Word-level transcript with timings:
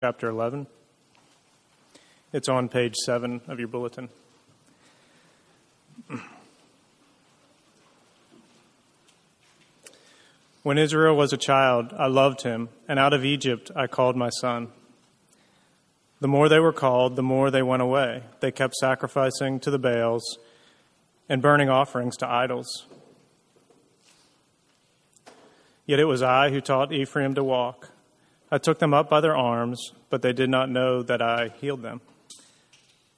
chapter 0.00 0.28
11. 0.28 0.68
It's 2.32 2.48
on 2.48 2.68
page 2.68 2.94
7 3.04 3.40
of 3.48 3.58
your 3.58 3.66
bulletin. 3.66 4.08
When 10.62 10.76
Israel 10.76 11.16
was 11.16 11.32
a 11.32 11.38
child, 11.38 11.94
I 11.96 12.08
loved 12.08 12.42
him, 12.42 12.68
and 12.86 12.98
out 12.98 13.14
of 13.14 13.24
Egypt 13.24 13.70
I 13.74 13.86
called 13.86 14.16
my 14.16 14.28
son. 14.28 14.68
The 16.20 16.28
more 16.28 16.48
they 16.48 16.58
were 16.58 16.74
called, 16.74 17.16
the 17.16 17.22
more 17.22 17.50
they 17.50 17.62
went 17.62 17.80
away. 17.80 18.24
They 18.40 18.50
kept 18.50 18.74
sacrificing 18.74 19.60
to 19.60 19.70
the 19.70 19.78
Baals 19.78 20.38
and 21.28 21.40
burning 21.40 21.70
offerings 21.70 22.16
to 22.18 22.28
idols. 22.28 22.86
Yet 25.86 26.00
it 26.00 26.04
was 26.04 26.22
I 26.22 26.50
who 26.50 26.60
taught 26.60 26.92
Ephraim 26.92 27.34
to 27.34 27.42
walk. 27.42 27.90
I 28.50 28.58
took 28.58 28.78
them 28.78 28.94
up 28.94 29.10
by 29.10 29.20
their 29.20 29.36
arms, 29.36 29.92
but 30.08 30.22
they 30.22 30.32
did 30.32 30.48
not 30.48 30.70
know 30.70 31.02
that 31.02 31.20
I 31.20 31.48
healed 31.60 31.82
them. 31.82 32.00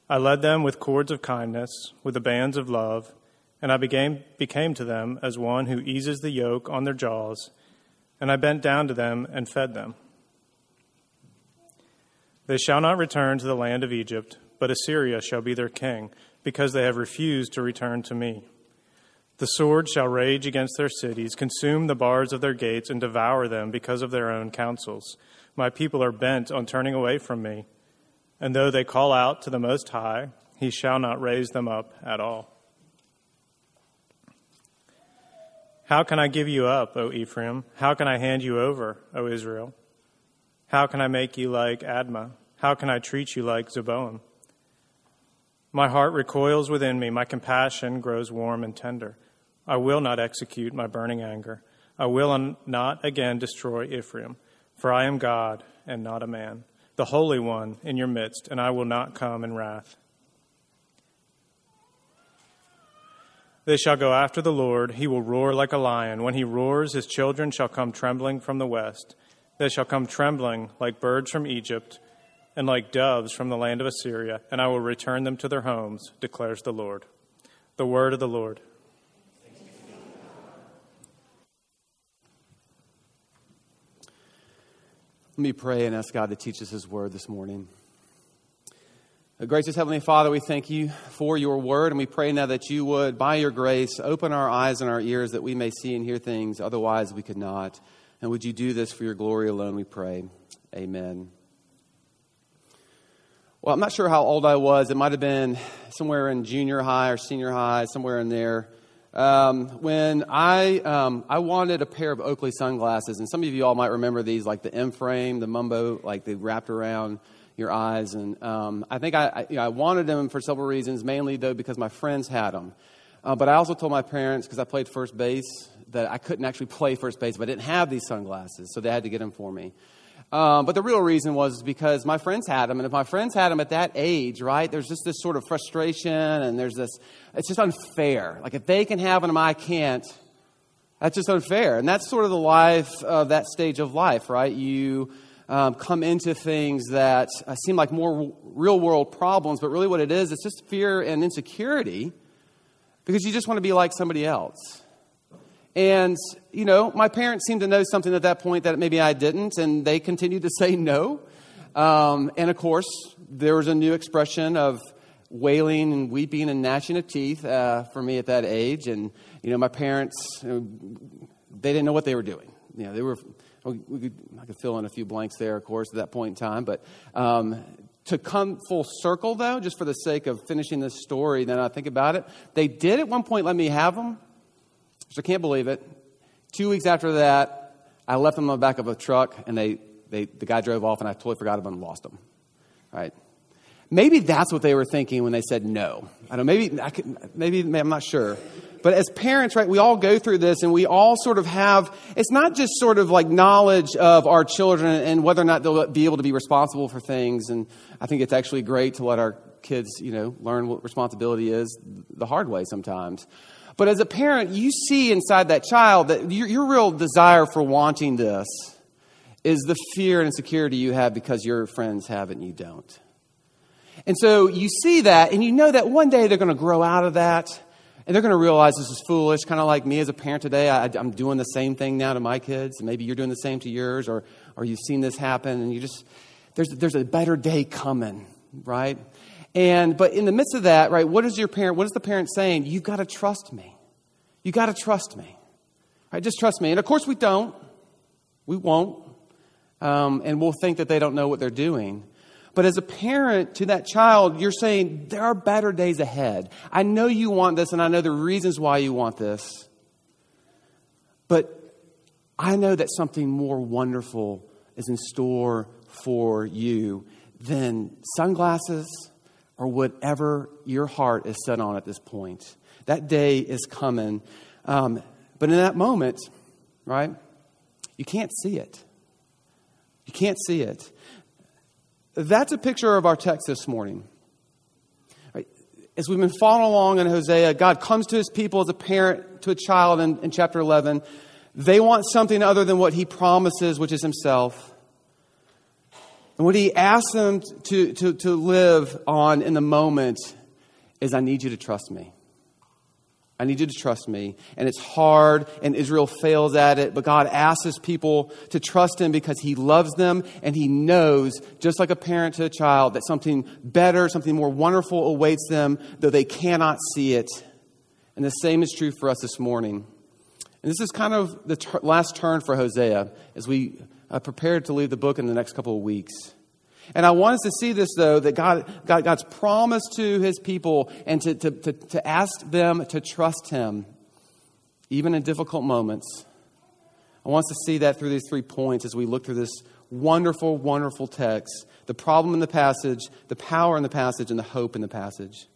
I 0.09 0.19
led 0.19 0.43
them 0.43 0.65
with 0.65 0.81
cords 0.81 1.13
of 1.13 1.23
kindness, 1.23 1.71
with 2.03 2.15
the 2.15 2.21
bands 2.21 2.57
of 2.57 2.69
love, 2.69 3.13
and 3.63 3.71
I 3.71 3.77
became, 3.77 4.25
became 4.39 4.75
to 4.75 4.85
them 4.85 5.21
as 5.23 5.39
one 5.39 5.67
who 5.67 5.79
eases 5.81 6.19
the 6.19 6.31
yoke 6.31 6.69
on 6.69 6.83
their 6.83 6.95
jaws, 6.95 7.51
and 8.21 8.33
I 8.33 8.37
bent 8.37 8.61
down 8.61 8.89
to 8.89 8.95
them 8.95 9.27
and 9.33 9.49
fed 9.49 9.73
them. 9.73 9.95
They 12.47 12.59
shall 12.59 12.81
not 12.81 12.99
return 12.99 13.39
to 13.39 13.47
the 13.47 13.55
land 13.55 13.85
of 13.85 13.93
Egypt, 13.93 14.37
but 14.59 14.73
Assyria 14.73 15.21
shall 15.21 15.43
be 15.43 15.55
their 15.55 15.69
king, 15.69 16.11
because 16.43 16.73
they 16.73 16.83
have 16.83 16.97
refused 16.97 17.53
to 17.53 17.63
return 17.63 18.03
to 18.03 18.15
me. 18.17 18.43
The 19.41 19.47
sword 19.47 19.89
shall 19.89 20.07
rage 20.07 20.47
against 20.47 20.77
their 20.77 20.91
cities, 20.91 21.35
consume 21.35 21.87
the 21.87 21.95
bars 21.95 22.35
of 22.35 22.43
their 22.43 22.53
gates, 22.53 22.91
and 22.91 23.01
devour 23.01 23.49
them 23.49 23.71
because 23.71 24.03
of 24.03 24.11
their 24.11 24.31
own 24.31 24.51
counsels. 24.51 25.17
My 25.57 25.71
people 25.71 26.05
are 26.05 26.13
bent 26.13 26.53
on 26.53 26.67
turning 26.67 26.93
away 26.93 27.17
from 27.17 27.41
me. 27.41 27.65
And 28.39 28.55
though 28.55 28.71
they 28.71 28.85
call 28.85 29.15
out 29.15 29.41
to 29.41 29.49
the 29.49 29.59
Most 29.59 29.89
High, 29.89 30.29
he 30.59 30.71
shall 30.71 30.99
not 30.99 31.23
raise 31.23 31.49
them 31.49 31.69
up 31.69 31.95
at 32.05 32.21
all. 32.21 32.55
How 35.87 36.03
can 36.03 36.19
I 36.19 36.29
give 36.29 36.47
you 36.47 36.67
up, 36.67 36.95
O 36.95 37.11
Ephraim? 37.11 37.65
How 37.77 37.95
can 37.95 38.07
I 38.07 38.19
hand 38.19 38.43
you 38.43 38.61
over, 38.61 38.99
O 39.15 39.27
Israel? 39.27 39.73
How 40.67 40.87
can 40.87 41.01
I 41.01 41.09
make 41.09 41.39
you 41.39 41.51
like 41.51 41.81
Admah? 41.81 42.33
How 42.57 42.75
can 42.75 42.91
I 42.91 42.99
treat 42.99 43.37
you 43.37 43.43
like 43.43 43.71
Zeboim? 43.71 44.21
My 45.73 45.89
heart 45.89 46.13
recoils 46.13 46.69
within 46.69 47.01
me, 47.01 47.09
my 47.09 47.25
compassion 47.25 48.03
grows 48.03 48.31
warm 48.31 48.63
and 48.63 48.77
tender. 48.77 49.17
I 49.67 49.77
will 49.77 50.01
not 50.01 50.19
execute 50.19 50.75
my 50.75 50.87
burning 50.87 51.23
anger. 51.23 51.63
I 51.99 52.07
will 52.07 52.57
not 52.67 53.05
again 53.05 53.39
destroy 53.39 53.85
Ephraim, 53.85 54.37
for 54.77 54.93
I 54.93 55.05
am 55.05 55.19
God 55.19 55.63
and 55.87 56.03
not 56.03 56.23
a 56.23 56.27
man, 56.27 56.65
the 56.97 57.07
Holy 57.07 57.39
One 57.39 57.77
in 57.83 57.97
your 57.97 58.07
midst, 58.07 58.49
and 58.51 58.61
I 58.61 58.71
will 58.71 58.85
not 58.85 59.15
come 59.15 59.45
in 59.45 59.55
wrath. 59.55 59.97
They 63.67 63.77
shall 63.77 63.97
go 63.97 64.13
after 64.13 64.41
the 64.41 64.53
Lord. 64.53 64.93
He 64.93 65.07
will 65.07 65.23
roar 65.23 65.53
like 65.53 65.73
a 65.73 65.79
lion. 65.79 66.23
When 66.23 66.35
he 66.35 66.45
roars, 66.45 66.95
his 66.95 67.07
children 67.07 67.51
shall 67.51 67.69
come 67.69 67.93
trembling 67.93 68.41
from 68.41 68.59
the 68.59 68.67
west. 68.67 69.15
They 69.59 69.69
shall 69.69 69.85
come 69.85 70.07
trembling 70.07 70.71
like 70.81 71.01
birds 71.01 71.31
from 71.31 71.47
Egypt 71.47 72.01
and 72.57 72.67
like 72.67 72.91
doves 72.91 73.33
from 73.33 73.51
the 73.51 73.57
land 73.57 73.81
of 73.81 73.87
Assyria, 73.87 74.41
and 74.51 74.61
I 74.61 74.67
will 74.67 74.81
return 74.81 75.25
them 75.25 75.37
to 75.37 75.49
their 75.49 75.61
homes, 75.61 76.13
declares 76.21 76.63
the 76.63 76.73
Lord. 76.73 77.05
The 77.77 77.87
word 77.87 78.15
of 78.15 78.21
the 78.21 78.27
Lord. 78.27 78.61
Let 85.41 85.45
me 85.45 85.53
pray 85.55 85.87
and 85.87 85.97
ask 85.97 86.13
God 86.13 86.29
to 86.29 86.37
teach 86.37 86.61
us 86.61 86.69
His 86.69 86.87
word 86.87 87.13
this 87.13 87.27
morning. 87.27 87.67
Uh, 89.41 89.47
gracious 89.47 89.75
Heavenly 89.75 90.01
Father, 90.01 90.31
we 90.31 90.39
thank 90.39 90.69
you 90.69 90.91
for 90.91 91.39
your 91.39 91.57
word, 91.57 91.93
and 91.93 91.99
we 91.99 92.05
pray 92.05 92.31
now 92.31 92.45
that 92.45 92.69
you 92.69 92.85
would, 92.85 93.17
by 93.17 93.37
your 93.37 93.51
grace, 93.51 93.99
open 94.01 94.33
our 94.35 94.51
eyes 94.51 94.83
and 94.83 94.91
our 94.91 95.01
ears 95.01 95.31
that 95.31 95.43
we 95.43 95.55
may 95.55 95.71
see 95.71 95.95
and 95.95 96.05
hear 96.05 96.19
things 96.19 96.61
otherwise 96.61 97.15
we 97.15 97.23
could 97.23 97.39
not. 97.39 97.81
And 98.21 98.31
would 98.31 98.45
you 98.45 98.53
do 98.53 98.75
this 98.75 98.93
for 98.93 99.05
your 99.05 99.15
glory 99.15 99.49
alone, 99.49 99.77
we 99.77 99.85
pray. 99.85 100.25
Amen. 100.77 101.31
Well, 103.63 103.73
I'm 103.73 103.81
not 103.81 103.93
sure 103.93 104.11
how 104.11 104.21
old 104.21 104.45
I 104.45 104.57
was. 104.57 104.91
It 104.91 104.99
might 104.99 105.13
have 105.13 105.23
been 105.23 105.57
somewhere 105.89 106.29
in 106.29 106.45
junior 106.45 106.83
high 106.83 107.09
or 107.09 107.17
senior 107.17 107.51
high, 107.51 107.87
somewhere 107.87 108.21
in 108.21 108.29
there. 108.29 108.69
Um, 109.13 109.69
when 109.81 110.25
I 110.29 110.79
um, 110.79 111.25
I 111.29 111.41
wanted 111.41 111.83
a 111.83 111.87
pair 111.87 112.13
of 112.13 112.21
Oakley 112.21 112.53
sunglasses, 112.53 113.19
and 113.19 113.29
some 113.29 113.43
of 113.43 113.49
you 113.49 113.67
all 113.67 113.75
might 113.75 113.89
remember 113.89 114.23
these, 114.23 114.47
like 114.47 114.63
the 114.63 114.73
M 114.73 114.93
frame, 114.93 115.41
the 115.41 115.49
Mumbo, 115.49 116.01
like 116.05 116.25
they 116.25 116.37
wrapped 116.37 116.71
around 116.71 117.19
your 117.57 117.73
eyes. 117.73 118.15
And 118.15 118.41
um, 118.43 118.87
I 118.89 118.99
think 118.99 119.17
I, 119.17 119.27
I, 119.27 119.47
you 119.51 119.57
know, 119.57 119.65
I, 119.65 119.69
wanted 119.69 120.07
them 120.07 120.29
for 120.29 120.41
several 120.41 120.67
reasons, 120.67 121.03
mainly 121.03 121.37
though 121.37 121.55
because 121.55 121.77
my 121.77 121.89
friends 121.89 122.29
had 122.29 122.53
them. 122.53 122.73
Uh, 123.25 123.35
but 123.35 123.49
I 123.49 123.55
also 123.55 123.75
told 123.75 123.91
my 123.91 124.03
parents 124.03 124.47
because 124.47 124.61
I 124.61 124.65
played 124.65 124.89
first 124.89 125.17
base 125.17 125.69
that 125.91 126.09
I 126.11 126.19
couldn't 126.19 126.45
actually 126.45 126.67
play 126.67 126.95
first 126.95 127.19
base, 127.19 127.37
but 127.37 127.45
I 127.45 127.53
didn't 127.53 127.63
have 127.63 127.91
these 127.91 128.07
sunglasses, 128.07 128.73
so 128.73 128.81
they 128.81 128.91
had 128.91 129.03
to 129.03 129.09
get 129.09 129.19
them 129.19 129.33
for 129.33 129.51
me. 129.51 129.73
Um, 130.33 130.65
but 130.65 130.77
the 130.77 130.83
real 130.83 131.01
reason 131.01 131.35
was 131.35 131.61
because 131.63 132.07
my 132.07 132.17
friends 132.17 132.47
had 132.47 132.67
them, 132.67 132.79
and 132.79 132.87
if 132.87 132.93
my 132.93 133.03
friends 133.03 133.35
had 133.35 133.49
them 133.49 133.59
at 133.59 133.71
that 133.71 133.93
age, 133.97 134.41
right, 134.41 134.71
there's 134.71 134.87
just 134.87 135.03
this 135.05 135.17
sort 135.21 135.37
of 135.37 135.45
frustration, 135.49 136.13
and 136.13 136.57
there's 136.57 136.75
this, 136.75 136.91
it's 137.35 137.49
just 137.49 137.59
unfair. 137.59 138.39
Like 138.41 138.55
if 138.55 138.65
they 138.65 138.85
can 138.85 139.01
have 139.01 139.23
them, 139.23 139.37
I 139.37 139.55
can't, 139.55 140.07
that's 141.01 141.17
just 141.17 141.29
unfair. 141.29 141.79
And 141.79 141.89
that's 141.89 142.09
sort 142.09 142.25
of 142.25 142.31
the 142.31 142.37
life 142.37 143.03
of 143.03 143.31
that 143.31 143.47
stage 143.47 143.81
of 143.81 143.93
life, 143.93 144.31
right? 144.31 144.53
You 144.53 145.11
um, 145.49 145.75
come 145.75 146.05
into 146.05 146.33
things 146.33 146.91
that 146.91 147.29
uh, 147.45 147.57
seem 147.57 147.75
like 147.75 147.91
more 147.91 148.33
real 148.45 148.79
world 148.79 149.11
problems, 149.11 149.59
but 149.59 149.71
really 149.71 149.89
what 149.89 150.01
it 150.01 150.13
is, 150.13 150.31
it's 150.31 150.45
just 150.45 150.63
fear 150.69 151.01
and 151.03 151.25
insecurity 151.25 152.13
because 153.05 153.25
you 153.25 153.33
just 153.33 153.49
want 153.49 153.57
to 153.57 153.63
be 153.63 153.73
like 153.73 153.93
somebody 153.93 154.25
else. 154.25 154.83
And, 155.75 156.17
you 156.53 156.65
know, 156.65 156.91
my 156.95 157.09
parents 157.09 157.47
seemed 157.47 157.61
to 157.61 157.67
know 157.67 157.83
something 157.91 158.15
at 158.15 158.23
that 158.23 158.41
point 158.41 158.65
that 158.65 158.79
maybe 158.79 159.01
I 159.01 159.13
didn't, 159.13 159.59
and 159.59 159.85
they 159.85 160.01
continued 160.01 160.43
to 160.43 160.51
say 160.59 160.77
no. 160.77 161.21
Um, 161.75 162.31
and 162.37 162.51
of 162.51 162.57
course, 162.57 162.89
there 163.29 163.57
was 163.57 163.69
a 163.69 163.75
new 163.75 163.93
expression 163.93 164.57
of 164.57 164.81
wailing 165.31 165.93
and 165.93 166.11
weeping 166.11 166.51
and 166.51 166.61
gnashing 166.61 166.97
of 166.97 167.07
teeth 167.07 167.45
uh, 167.45 167.85
for 167.85 168.03
me 168.03 168.19
at 168.19 168.27
that 168.27 168.45
age. 168.45 168.89
And, 168.89 169.13
you 169.43 169.51
know, 169.51 169.59
my 169.59 169.69
parents, 169.69 170.17
they 170.43 171.73
didn't 171.73 171.85
know 171.85 171.93
what 171.93 172.05
they 172.05 172.17
were 172.17 172.23
doing. 172.23 172.51
You 172.77 172.87
know, 172.87 172.93
they 172.93 173.03
were, 173.03 173.17
we 173.65 174.01
could, 174.01 174.15
I 174.41 174.47
could 174.47 174.57
fill 174.61 174.79
in 174.79 174.85
a 174.85 174.89
few 174.89 175.05
blanks 175.05 175.37
there, 175.39 175.57
of 175.57 175.65
course, 175.65 175.89
at 175.93 175.97
that 175.97 176.11
point 176.11 176.31
in 176.31 176.35
time. 176.35 176.65
But 176.65 176.85
um, 177.15 177.65
to 178.07 178.19
come 178.19 178.59
full 178.69 178.85
circle, 178.85 179.37
though, 179.37 179.61
just 179.61 179.79
for 179.79 179.85
the 179.85 179.93
sake 179.93 180.27
of 180.27 180.41
finishing 180.49 180.81
this 180.81 181.01
story, 181.01 181.45
then 181.45 181.61
I 181.61 181.69
think 181.69 181.87
about 181.87 182.17
it, 182.17 182.25
they 182.55 182.67
did 182.67 182.99
at 182.99 183.07
one 183.07 183.23
point 183.23 183.47
let 183.47 183.55
me 183.55 183.69
have 183.69 183.95
them 183.95 184.19
which 185.11 185.19
I 185.19 185.23
can't 185.23 185.43
believe 185.43 185.67
it. 185.67 185.83
Two 186.53 186.69
weeks 186.69 186.87
after 186.87 187.13
that, 187.13 187.75
I 188.09 188.17
left 188.17 188.37
them 188.37 188.51
on 188.51 188.59
the 188.59 188.67
back 188.67 188.79
of 188.79 188.89
a 188.89 188.95
truck, 188.95 189.37
and 189.47 189.57
they, 189.57 189.79
they, 190.09 190.25
the 190.25 190.47
guy 190.47 190.61
drove 190.61 190.85
off, 190.85 191.01
and 191.01 191.09
I 191.09 191.13
totally 191.13 191.37
forgot 191.37 191.59
about 191.59 191.65
them 191.65 191.75
and 191.75 191.83
lost 191.83 192.03
them. 192.03 192.19
Right? 192.93 193.15
Maybe 193.91 194.21
that's 194.21 194.53
what 194.53 194.63
they 194.63 194.75
were 194.75 194.85
thinking 194.85 195.23
when 195.23 195.33
they 195.33 195.43
said 195.43 195.65
no. 195.65 196.09
I 196.31 196.37
don't. 196.37 196.47
Maybe 196.47 196.81
I 196.81 196.91
could, 196.91 197.37
maybe 197.37 197.61
I'm 197.61 197.89
not 197.89 198.03
sure. 198.03 198.37
But 198.83 198.95
as 198.95 199.11
parents, 199.11 199.57
right, 199.57 199.69
we 199.69 199.79
all 199.79 199.97
go 199.97 200.19
through 200.19 200.39
this, 200.39 200.63
and 200.63 200.73
we 200.73 200.87
all 200.87 201.17
sort 201.17 201.39
of 201.39 201.47
have. 201.47 201.97
It's 202.17 202.31
not 202.31 202.55
just 202.55 202.79
sort 202.79 202.99
of 202.99 203.11
like 203.11 203.29
knowledge 203.29 203.97
of 203.97 204.27
our 204.27 204.45
children 204.45 205.03
and 205.03 205.23
whether 205.23 205.43
or 205.43 205.45
not 205.45 205.63
they'll 205.63 205.87
be 205.89 206.05
able 206.05 206.17
to 206.17 206.23
be 206.23 206.33
responsible 206.33 206.89
for 206.89 207.01
things. 207.01 207.51
And 207.51 207.67
I 208.01 208.07
think 208.07 208.23
it's 208.23 208.33
actually 208.33 208.63
great 208.63 208.95
to 208.95 209.05
let 209.05 209.19
our 209.19 209.39
kids, 209.63 209.89
you 210.01 210.13
know, 210.13 210.35
learn 210.41 210.69
what 210.69 210.83
responsibility 210.83 211.53
is 211.53 211.79
the 212.15 212.27
hard 212.27 212.49
way 212.49 212.65
sometimes. 212.65 213.27
But 213.77 213.89
as 213.89 214.01
a 214.01 214.07
parent, 214.07 214.51
you 214.51 214.71
see 214.71 215.13
inside 215.13 215.49
that 215.49 215.65
child 215.65 216.09
that 216.09 216.31
your, 216.31 216.47
your 216.47 216.67
real 216.67 216.91
desire 216.91 217.47
for 217.47 217.63
wanting 217.63 218.17
this 218.17 218.47
is 219.45 219.61
the 219.61 219.77
fear 219.95 220.21
and 220.21 220.27
insecurity 220.27 220.77
you 220.77 220.93
have 220.93 221.15
because 221.15 221.45
your 221.45 221.67
friends 221.67 222.07
have 222.07 222.31
it 222.31 222.37
and 222.37 222.45
you 222.45 222.53
don't. 222.53 222.99
And 224.07 224.17
so 224.19 224.49
you 224.49 224.69
see 224.69 225.03
that, 225.03 225.33
and 225.33 225.43
you 225.43 225.53
know 225.53 225.71
that 225.71 225.89
one 225.89 226.11
day 226.11 226.27
they're 226.27 226.39
going 226.39 226.49
to 226.49 226.55
grow 226.55 226.83
out 226.83 227.05
of 227.05 227.15
that, 227.15 227.49
and 228.07 228.15
they're 228.15 228.23
going 228.23 228.33
to 228.33 228.37
realize 228.37 228.75
this 228.77 228.91
is 228.91 229.03
foolish, 229.07 229.41
kind 229.45 229.61
of 229.61 229.67
like 229.67 229.85
me 229.85 230.01
as 230.01 230.09
a 230.09 230.13
parent 230.13 230.43
today. 230.43 230.71
I, 230.71 230.87
am 230.87 231.11
doing 231.11 231.39
the 231.39 231.45
same 231.45 231.75
thing 231.75 231.99
now 231.99 232.15
to 232.15 232.21
my 232.21 232.39
kids, 232.39 232.83
maybe 232.83 233.05
you're 233.05 233.17
doing 233.17 233.29
the 233.29 233.35
same 233.37 233.61
to 233.61 233.71
yours, 233.71 234.09
or, 234.09 234.25
or 234.57 234.65
you've 234.65 234.81
seen 234.87 235.01
this 235.01 235.17
happen, 235.17 235.61
and 235.61 235.73
you 235.73 235.81
just, 235.81 236.05
there's, 236.55 236.69
there's 236.69 236.95
a 236.95 237.05
better 237.05 237.37
day 237.37 237.65
coming, 237.65 238.27
right? 238.65 238.99
And, 239.55 239.97
but 239.97 240.13
in 240.13 240.25
the 240.25 240.33
midst 240.33 240.55
of 240.55 240.63
that, 240.65 240.91
right, 240.91 241.09
what 241.09 241.25
is 241.25 241.37
your 241.37 241.49
parent, 241.49 241.77
what 241.77 241.85
is 241.85 241.91
the 241.91 242.01
parent 242.01 242.29
saying? 242.33 242.67
You've 242.67 242.83
got 242.83 242.97
to 242.97 243.07
trust 243.07 243.53
me. 243.53 243.77
You've 244.43 244.55
got 244.55 244.67
to 244.67 244.75
trust 244.75 245.17
me. 245.17 245.37
Right? 246.13 246.23
Just 246.23 246.39
trust 246.39 246.61
me. 246.61 246.71
And 246.71 246.79
of 246.79 246.85
course, 246.85 247.07
we 247.07 247.15
don't. 247.15 247.55
We 248.47 248.57
won't. 248.57 249.05
Um, 249.81 250.23
and 250.25 250.41
we'll 250.41 250.55
think 250.61 250.79
that 250.79 250.89
they 250.89 250.99
don't 250.99 251.15
know 251.15 251.29
what 251.29 251.41
they're 251.41 251.51
doing. 251.51 252.05
But 252.55 252.65
as 252.65 252.77
a 252.77 252.83
parent 252.83 253.57
to 253.57 253.67
that 253.67 253.87
child, 253.87 254.41
you're 254.41 254.53
saying, 254.53 255.07
there 255.09 255.23
are 255.23 255.35
better 255.35 255.73
days 255.73 256.01
ahead. 256.01 256.51
I 256.71 256.83
know 256.83 257.07
you 257.07 257.31
want 257.31 257.57
this, 257.57 257.73
and 257.73 257.81
I 257.81 257.89
know 257.89 258.01
the 258.01 258.11
reasons 258.11 258.59
why 258.59 258.79
you 258.79 258.93
want 258.93 259.17
this. 259.17 259.69
But 261.29 261.57
I 262.39 262.57
know 262.57 262.75
that 262.75 262.89
something 262.97 263.29
more 263.29 263.61
wonderful 263.61 264.45
is 264.77 264.89
in 264.89 264.97
store 264.97 265.69
for 266.05 266.45
you 266.45 267.07
than 267.41 267.97
sunglasses 268.17 269.10
or 269.61 269.69
whatever 269.69 270.49
your 270.65 270.87
heart 270.87 271.27
is 271.27 271.37
set 271.45 271.61
on 271.61 271.77
at 271.77 271.85
this 271.85 271.99
point. 271.99 272.57
That 272.87 273.09
day 273.09 273.39
is 273.39 273.67
coming. 273.71 274.23
Um, 274.65 275.03
but 275.39 275.51
in 275.51 275.57
that 275.57 275.77
moment, 275.77 276.19
right, 276.87 277.15
you 277.99 278.07
can't 278.07 278.33
see 278.43 278.59
it. 278.59 278.83
You 280.07 280.15
can't 280.15 280.39
see 280.47 280.63
it. 280.63 280.91
That's 282.15 282.53
a 282.53 282.59
picture 282.59 282.97
of 282.97 283.05
our 283.05 283.17
text 283.17 283.47
this 283.47 283.69
morning. 283.69 284.09
As 285.97 286.09
we've 286.09 286.19
been 286.19 286.31
following 286.31 286.65
along 286.65 286.99
in 286.99 287.07
Hosea, 287.07 287.53
God 287.53 287.83
comes 287.83 288.07
to 288.07 288.17
his 288.17 288.31
people 288.31 288.63
as 288.63 288.71
a 288.71 288.75
parent 288.75 289.43
to 289.43 289.51
a 289.51 289.55
child 289.55 290.01
in, 290.01 290.19
in 290.21 290.31
chapter 290.31 290.59
11. 290.59 291.03
They 291.55 291.81
want 291.81 292.05
something 292.11 292.43
other 292.43 292.65
than 292.65 292.79
what 292.79 292.95
he 292.95 293.05
promises, 293.05 293.79
which 293.79 293.93
is 293.93 294.01
himself. 294.01 294.70
And 296.41 296.47
what 296.47 296.55
he 296.55 296.75
asks 296.75 297.13
them 297.13 297.43
to, 297.65 297.93
to, 297.93 298.15
to 298.15 298.35
live 298.35 298.99
on 299.07 299.43
in 299.43 299.53
the 299.53 299.61
moment 299.61 300.17
is 300.99 301.13
I 301.13 301.21
need 301.21 301.43
you 301.43 301.51
to 301.51 301.59
trust 301.59 301.91
me. 301.91 302.15
I 303.39 303.45
need 303.45 303.61
you 303.61 303.67
to 303.67 303.79
trust 303.79 304.09
me. 304.09 304.37
And 304.57 304.67
it's 304.67 304.79
hard, 304.79 305.49
and 305.63 305.77
Israel 305.77 306.07
fails 306.07 306.57
at 306.57 306.79
it, 306.79 306.95
but 306.95 307.05
God 307.05 307.27
asks 307.27 307.65
his 307.65 307.79
people 307.79 308.33
to 308.53 308.59
trust 308.59 308.99
him 308.99 309.13
because 309.13 309.39
he 309.39 309.55
loves 309.55 309.93
them 309.99 310.25
and 310.43 310.57
he 310.57 310.67
knows, 310.67 311.43
just 311.59 311.79
like 311.79 311.91
a 311.91 311.97
parent 311.97 312.37
to 312.37 312.45
a 312.45 312.49
child, 312.49 312.95
that 312.95 313.07
something 313.07 313.47
better, 313.63 314.09
something 314.09 314.35
more 314.35 314.49
wonderful 314.49 315.09
awaits 315.09 315.47
them, 315.51 315.79
though 315.99 316.09
they 316.09 316.25
cannot 316.25 316.79
see 316.95 317.13
it. 317.13 317.29
And 318.17 318.25
the 318.25 318.31
same 318.31 318.63
is 318.63 318.73
true 318.75 318.93
for 318.93 319.11
us 319.11 319.19
this 319.21 319.39
morning. 319.39 319.87
And 320.63 320.71
this 320.71 320.81
is 320.81 320.91
kind 320.91 321.13
of 321.13 321.47
the 321.47 321.81
last 321.83 322.17
turn 322.17 322.41
for 322.41 322.57
Hosea 322.57 323.13
as 323.35 323.47
we 323.47 323.83
uh, 324.11 324.19
prepare 324.19 324.61
to 324.61 324.73
leave 324.73 324.91
the 324.91 324.97
book 324.97 325.19
in 325.19 325.27
the 325.27 325.35
next 325.35 325.53
couple 325.53 325.77
of 325.77 325.83
weeks. 325.83 326.13
And 326.95 327.07
I 327.07 327.13
want 327.13 327.35
us 327.35 327.41
to 327.45 327.51
see 327.61 327.73
this, 327.73 327.91
though, 327.97 328.19
that 328.21 328.35
God, 328.35 328.71
God, 328.85 329.05
God's 329.05 329.23
promise 329.25 329.83
to 329.97 330.21
his 330.21 330.39
people 330.39 330.91
and 331.07 331.23
to, 331.23 331.35
to, 331.35 331.51
to, 331.51 331.73
to 331.73 332.07
ask 332.07 332.51
them 332.51 332.85
to 332.87 333.01
trust 333.01 333.51
him, 333.51 333.87
even 334.89 335.15
in 335.15 335.23
difficult 335.23 335.63
moments. 335.63 336.25
I 337.25 337.29
want 337.29 337.45
us 337.45 337.57
to 337.57 337.67
see 337.67 337.79
that 337.79 337.99
through 337.99 338.11
these 338.11 338.25
three 338.29 338.43
points 338.43 338.85
as 338.85 338.97
we 338.97 339.07
look 339.07 339.25
through 339.25 339.37
this 339.37 339.63
wonderful, 339.91 340.57
wonderful 340.57 341.07
text 341.07 341.67
the 341.87 341.95
problem 341.95 342.35
in 342.35 342.41
the 342.41 342.47
passage, 342.47 343.01
the 343.27 343.37
power 343.37 343.77
in 343.77 343.83
the 343.83 343.89
passage, 343.89 344.31
and 344.31 344.39
the 344.39 344.45
hope 344.45 344.77
in 344.77 344.83
the 344.83 344.89
passage. 344.89 345.49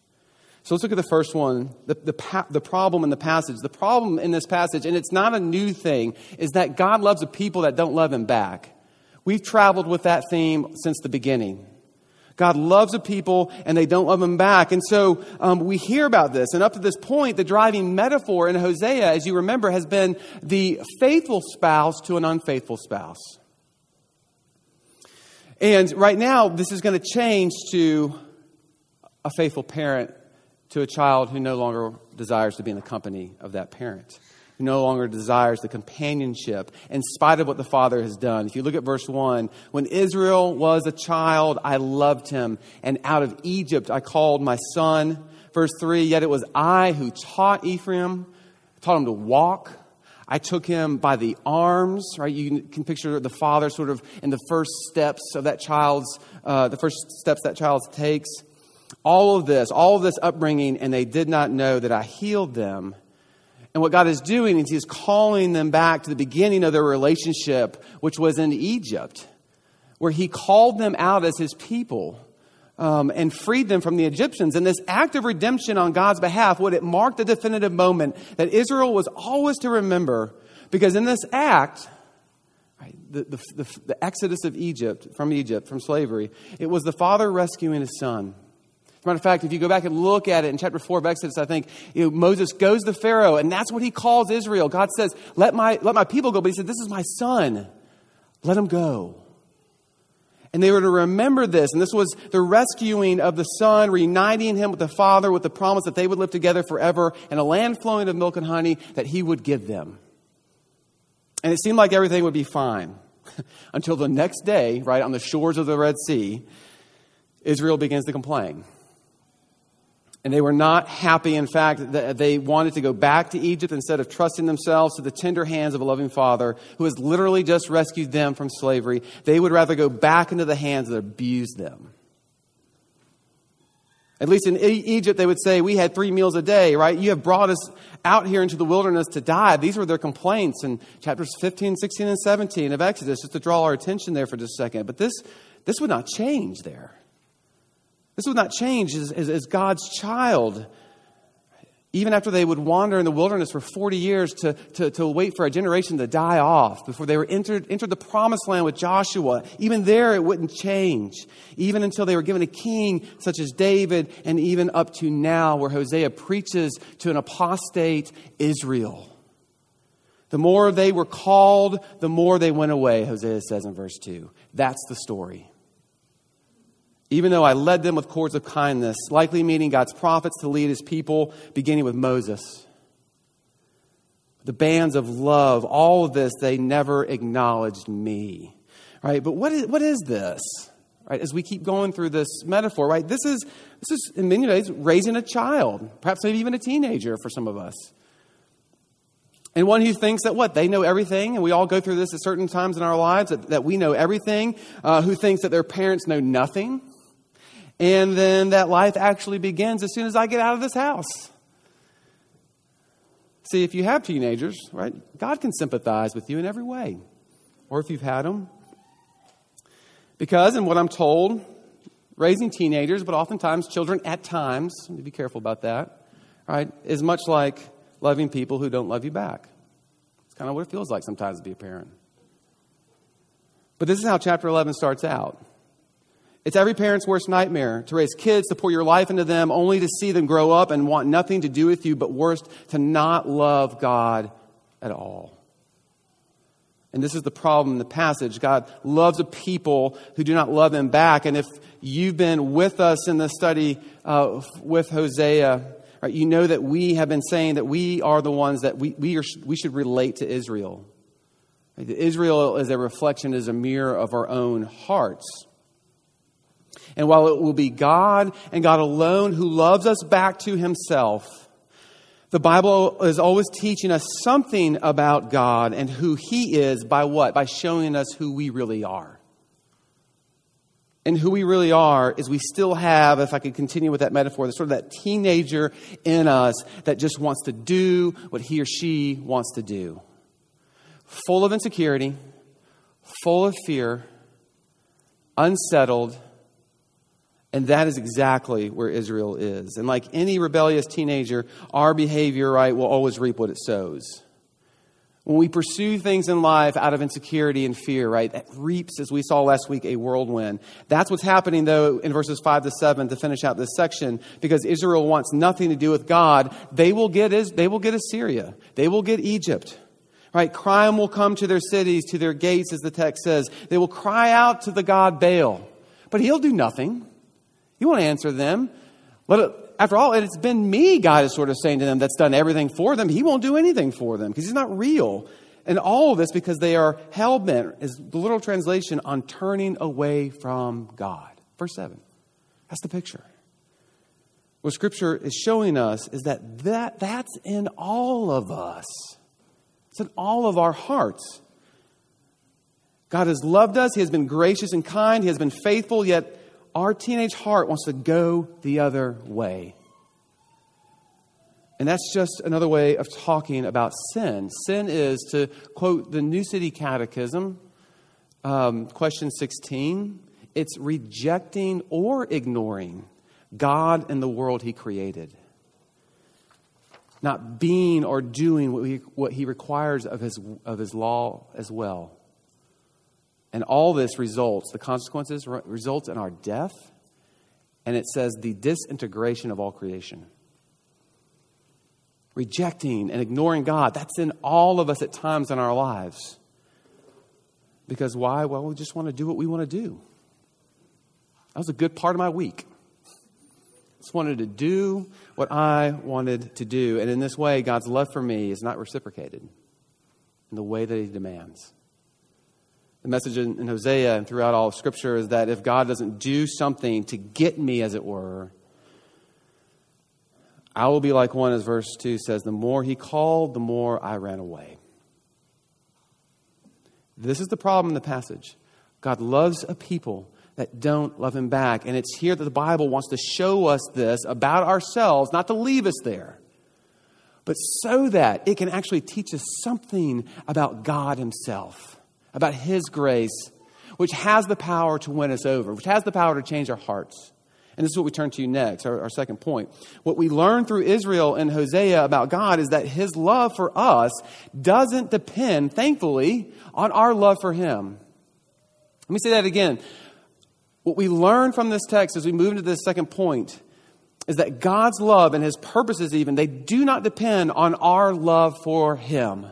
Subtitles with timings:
[0.65, 3.57] So let's look at the first one the, the, the, problem in the passage.
[3.61, 7.21] The problem in this passage, and it's not a new thing, is that God loves
[7.21, 8.71] a people that don't love him back.
[9.25, 11.67] We've traveled with that theme since the beginning.
[12.35, 14.71] God loves a people and they don't love him back.
[14.71, 16.51] And so um, we hear about this.
[16.55, 20.17] And up to this point, the driving metaphor in Hosea, as you remember, has been
[20.41, 23.37] the faithful spouse to an unfaithful spouse.
[25.61, 28.19] And right now, this is going to change to
[29.23, 30.11] a faithful parent
[30.69, 34.19] to a child who no longer desires to be in the company of that parent
[34.57, 38.45] who no longer desires the companionship in spite of what the Father has done.
[38.45, 42.99] If you look at verse 1, when Israel was a child, I loved him, and
[43.03, 45.23] out of Egypt I called my son.
[45.53, 48.25] Verse 3, yet it was I who taught Ephraim,
[48.81, 49.71] taught him to walk.
[50.27, 52.33] I took him by the arms, right?
[52.33, 56.67] You can picture the father sort of in the first steps of that child's, uh,
[56.67, 58.27] the first steps that child takes.
[59.03, 62.53] All of this, all of this upbringing, and they did not know that I healed
[62.53, 62.95] them
[63.75, 66.81] and what God is doing is He's calling them back to the beginning of their
[66.81, 69.27] relationship, which was in Egypt,
[69.99, 72.21] where He called them out as His people.
[72.77, 74.53] Um, and freed them from the Egyptians.
[74.57, 78.49] And this act of redemption on God's behalf, would it mark the definitive moment that
[78.49, 80.35] Israel was always to remember?
[80.71, 81.87] Because in this act,
[82.81, 86.91] right, the, the, the, the exodus of Egypt, from Egypt, from slavery, it was the
[86.91, 88.35] father rescuing his son.
[89.05, 91.05] Matter of fact, if you go back and look at it in chapter 4 of
[91.05, 94.69] Exodus, I think you know, Moses goes to Pharaoh, and that's what he calls Israel.
[94.69, 96.41] God says, let my, let my people go.
[96.41, 97.67] But he said, This is my son.
[98.43, 99.21] Let him go.
[100.53, 101.73] And they were to remember this.
[101.73, 105.49] And this was the rescuing of the son, reuniting him with the father with the
[105.49, 108.77] promise that they would live together forever in a land flowing of milk and honey
[108.93, 109.99] that he would give them.
[111.43, 112.95] And it seemed like everything would be fine
[113.73, 116.41] until the next day, right on the shores of the Red Sea,
[117.41, 118.63] Israel begins to complain.
[120.25, 121.35] And they were not happy.
[121.35, 125.11] In fact, they wanted to go back to Egypt instead of trusting themselves to the
[125.11, 129.03] tender hands of a loving father who has literally just rescued them from slavery.
[129.25, 131.93] They would rather go back into the hands that abused them.
[134.19, 136.97] At least in Egypt, they would say, We had three meals a day, right?
[136.97, 137.69] You have brought us
[138.03, 139.57] out here into the wilderness to die.
[139.57, 143.61] These were their complaints in chapters 15, 16, and 17 of Exodus, just to draw
[143.61, 144.87] our attention there for just a second.
[144.87, 145.13] But this,
[145.65, 146.95] this would not change there.
[148.15, 150.65] This would not change as, as, as, God's child.
[151.91, 155.33] Even after they would wander in the wilderness for 40 years to, to, to wait
[155.35, 158.75] for a generation to die off before they were entered, entered the promised land with
[158.75, 161.13] Joshua, even there it wouldn't change.
[161.57, 165.57] Even until they were given a king such as David, and even up to now,
[165.57, 169.11] where Hosea preaches to an apostate Israel.
[170.29, 174.31] The more they were called, the more they went away, Hosea says in verse 2.
[174.53, 175.49] That's the story
[177.09, 180.69] even though I led them with cords of kindness, likely meaning God's prophets to lead
[180.69, 182.65] his people, beginning with Moses.
[184.43, 188.55] The bands of love, all of this, they never acknowledged me.
[189.03, 189.23] Right?
[189.23, 190.41] But what is, what is this?
[191.07, 191.21] Right?
[191.21, 193.07] As we keep going through this metaphor, right?
[193.07, 197.17] This is, this is, in many ways, raising a child, perhaps maybe even a teenager
[197.21, 197.75] for some of us.
[199.53, 200.55] And one who thinks that what?
[200.55, 203.29] They know everything, and we all go through this at certain times in our lives,
[203.29, 206.81] that, that we know everything, uh, who thinks that their parents know nothing
[207.79, 211.29] and then that life actually begins as soon as I get out of this house.
[213.51, 216.97] See, if you have teenagers, right, God can sympathize with you in every way.
[217.69, 218.49] Or if you've had them.
[220.17, 221.43] Because, and what I'm told,
[222.15, 226.07] raising teenagers, but oftentimes children at times, be careful about that,
[226.47, 227.59] right, is much like
[228.01, 229.49] loving people who don't love you back.
[230.25, 231.89] It's kind of what it feels like sometimes to be a parent.
[233.77, 235.45] But this is how chapter 11 starts out.
[236.45, 239.79] It's every parent's worst nightmare to raise kids, to pour your life into them, only
[239.79, 242.77] to see them grow up and want nothing to do with you, but worst, to
[242.77, 244.31] not love God
[244.79, 245.35] at all.
[246.93, 248.39] And this is the problem in the passage.
[248.39, 251.25] God loves a people who do not love him back.
[251.25, 251.45] And if
[251.81, 255.65] you've been with us in the study uh, with Hosea,
[256.01, 258.95] right, you know that we have been saying that we are the ones that we,
[258.99, 260.85] we, are, we should relate to Israel.
[261.75, 265.25] Israel is a reflection, is a mirror of our own hearts.
[266.95, 271.45] And while it will be God and God alone who loves us back to himself,
[272.35, 277.33] the Bible is always teaching us something about God and who He is by what?
[277.33, 279.19] By showing us who we really are.
[281.05, 284.11] And who we really are is we still have, if I could continue with that
[284.11, 285.71] metaphor, the sort of that teenager
[286.03, 290.01] in us that just wants to do what he or she wants to do.
[291.27, 292.17] Full of insecurity,
[293.23, 294.03] full of fear,
[295.37, 296.17] unsettled,
[297.55, 299.77] and that is exactly where Israel is.
[299.77, 304.21] And like any rebellious teenager, our behavior, right, will always reap what it sows.
[305.23, 309.09] When we pursue things in life out of insecurity and fear, right, that reaps, as
[309.09, 310.59] we saw last week, a whirlwind.
[310.89, 314.65] That's what's happening, though, in verses 5 to 7 to finish out this section, because
[314.65, 316.53] Israel wants nothing to do with God.
[316.73, 319.79] They will get, they will get Assyria, they will get Egypt.
[320.33, 320.51] Right?
[320.51, 323.49] Crime will come to their cities, to their gates, as the text says.
[323.69, 325.65] They will cry out to the God Baal,
[326.09, 327.07] but he'll do nothing.
[327.77, 328.69] He won't answer them.
[329.27, 332.33] It, after all, it's been me, God is sort of saying to them, that's done
[332.33, 333.09] everything for them.
[333.09, 335.27] He won't do anything for them because he's not real.
[335.65, 339.77] And all of this because they are hell bent, is the literal translation, on turning
[339.81, 341.31] away from God.
[341.57, 341.99] Verse 7.
[342.69, 343.23] That's the picture.
[344.61, 348.85] What Scripture is showing us is that, that that's in all of us,
[349.91, 351.41] it's in all of our hearts.
[353.09, 356.39] God has loved us, He has been gracious and kind, He has been faithful, yet
[356.75, 359.75] our teenage heart wants to go the other way.
[361.79, 364.49] And that's just another way of talking about sin.
[364.65, 367.59] Sin is, to quote the New City Catechism,
[368.43, 370.19] um, question 16,
[370.53, 373.05] it's rejecting or ignoring
[373.55, 375.33] God and the world He created.
[377.21, 381.71] Not being or doing what he, what he requires of his, of his law as
[381.71, 382.15] well.
[383.55, 386.73] And all this results, the consequences results in our death,
[387.85, 390.25] and it says the disintegration of all creation.
[392.33, 396.37] Rejecting and ignoring God, that's in all of us at times in our lives.
[397.87, 398.43] Because why?
[398.43, 400.01] Well, we just want to do what we want to do.
[401.53, 402.67] That was a good part of my week.
[404.01, 406.99] Just wanted to do what I wanted to do.
[406.99, 409.47] And in this way, God's love for me is not reciprocated
[410.51, 411.71] in the way that He demands.
[413.05, 416.47] The message in, Hosea and throughout all of Scripture is that if God doesn't do
[416.47, 418.51] something to get me, as it were,
[420.75, 424.03] I will be like one, as verse 2 says, the more he called, the more
[424.03, 424.79] I ran away.
[427.15, 428.57] This is the problem in the passage.
[429.01, 431.85] God loves a people that don't love him back.
[431.85, 435.53] And it's here that the Bible wants to show us this about ourselves, not to
[435.53, 436.39] leave us there,
[437.45, 441.94] but so that it can actually teach us something about God himself
[442.35, 443.49] about His grace,
[443.97, 446.77] which has the power to win us over, which has the power to change our
[446.77, 447.31] hearts.
[447.77, 449.69] And this is what we turn to you next, our, our, second point.
[450.03, 454.11] What we learn through Israel and Hosea about God is that his love for us
[454.59, 457.99] doesn't depend, thankfully, on our love for him.
[459.09, 459.79] Let me say that again.
[460.83, 463.59] What we learn from this text as we move into this second point
[464.27, 468.55] is that God's love and his purposes, even, they do not depend on our love
[468.63, 469.47] for him.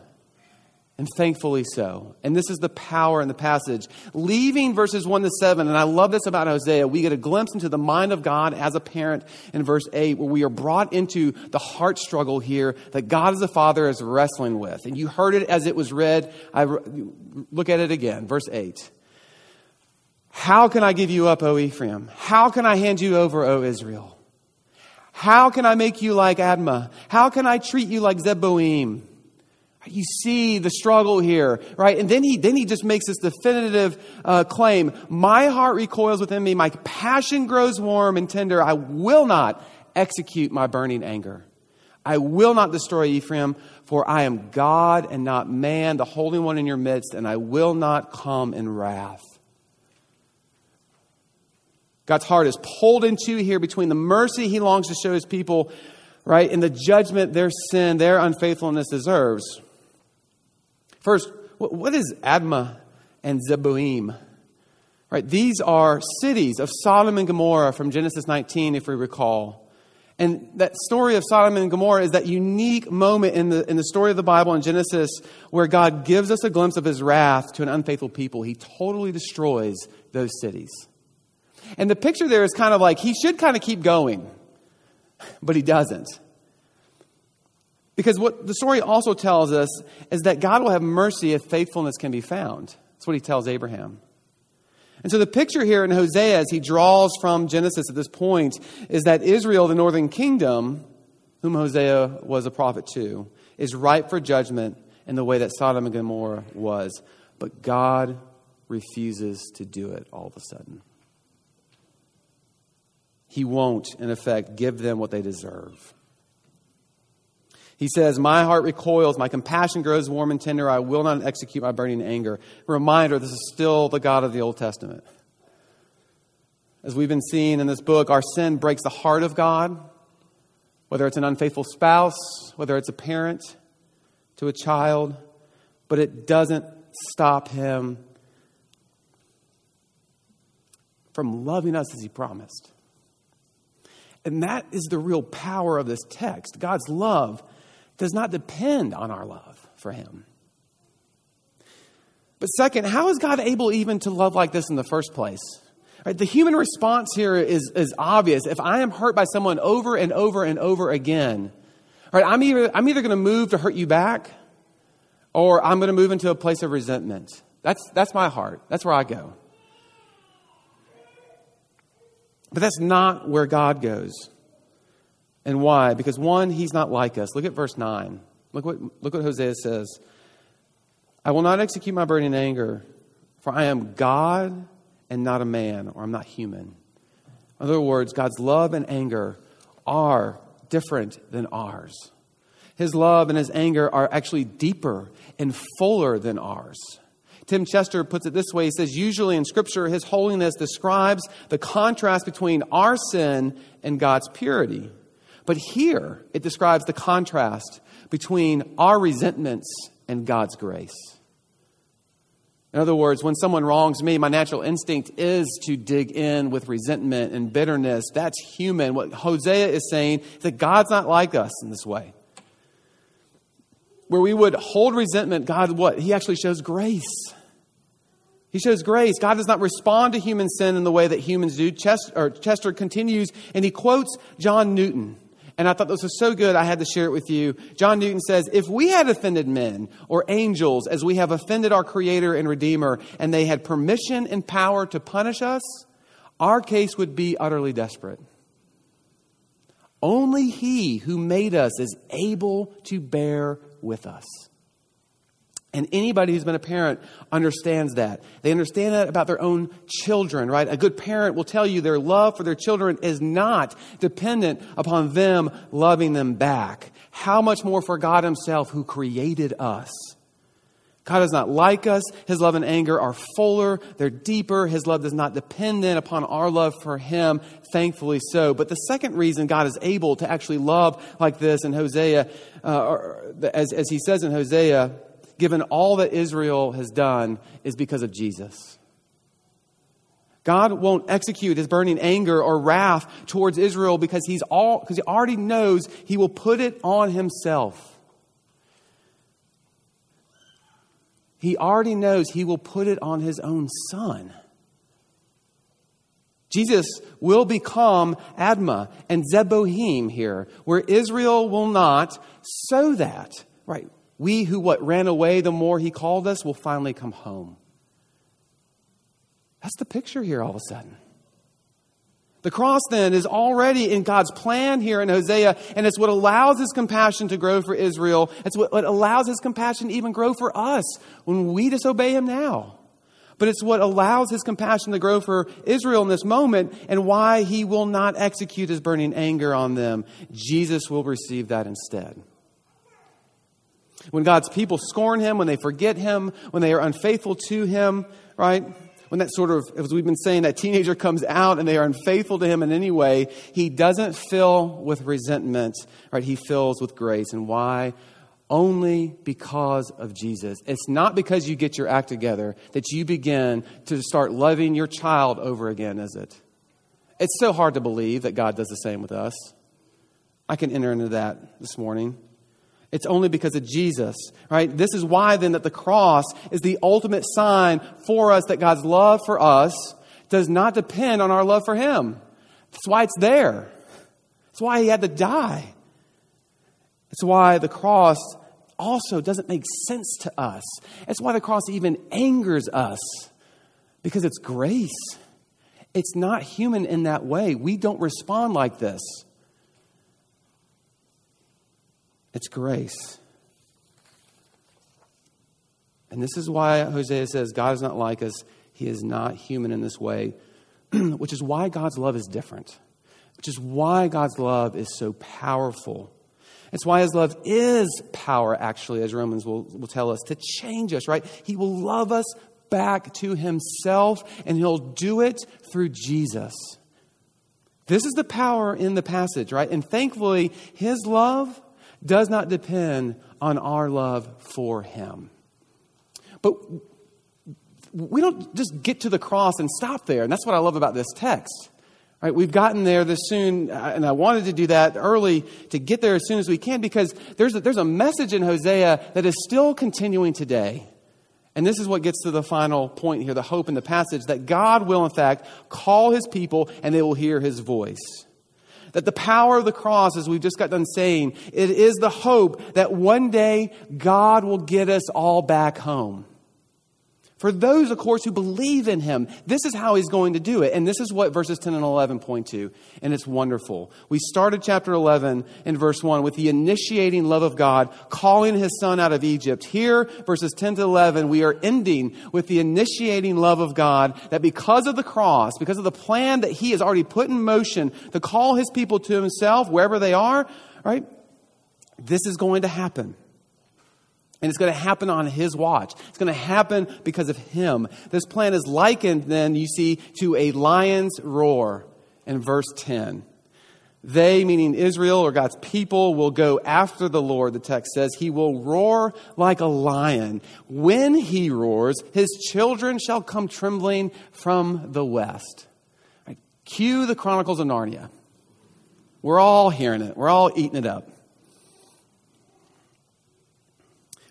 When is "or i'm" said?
165.34-165.80, 185.90-186.12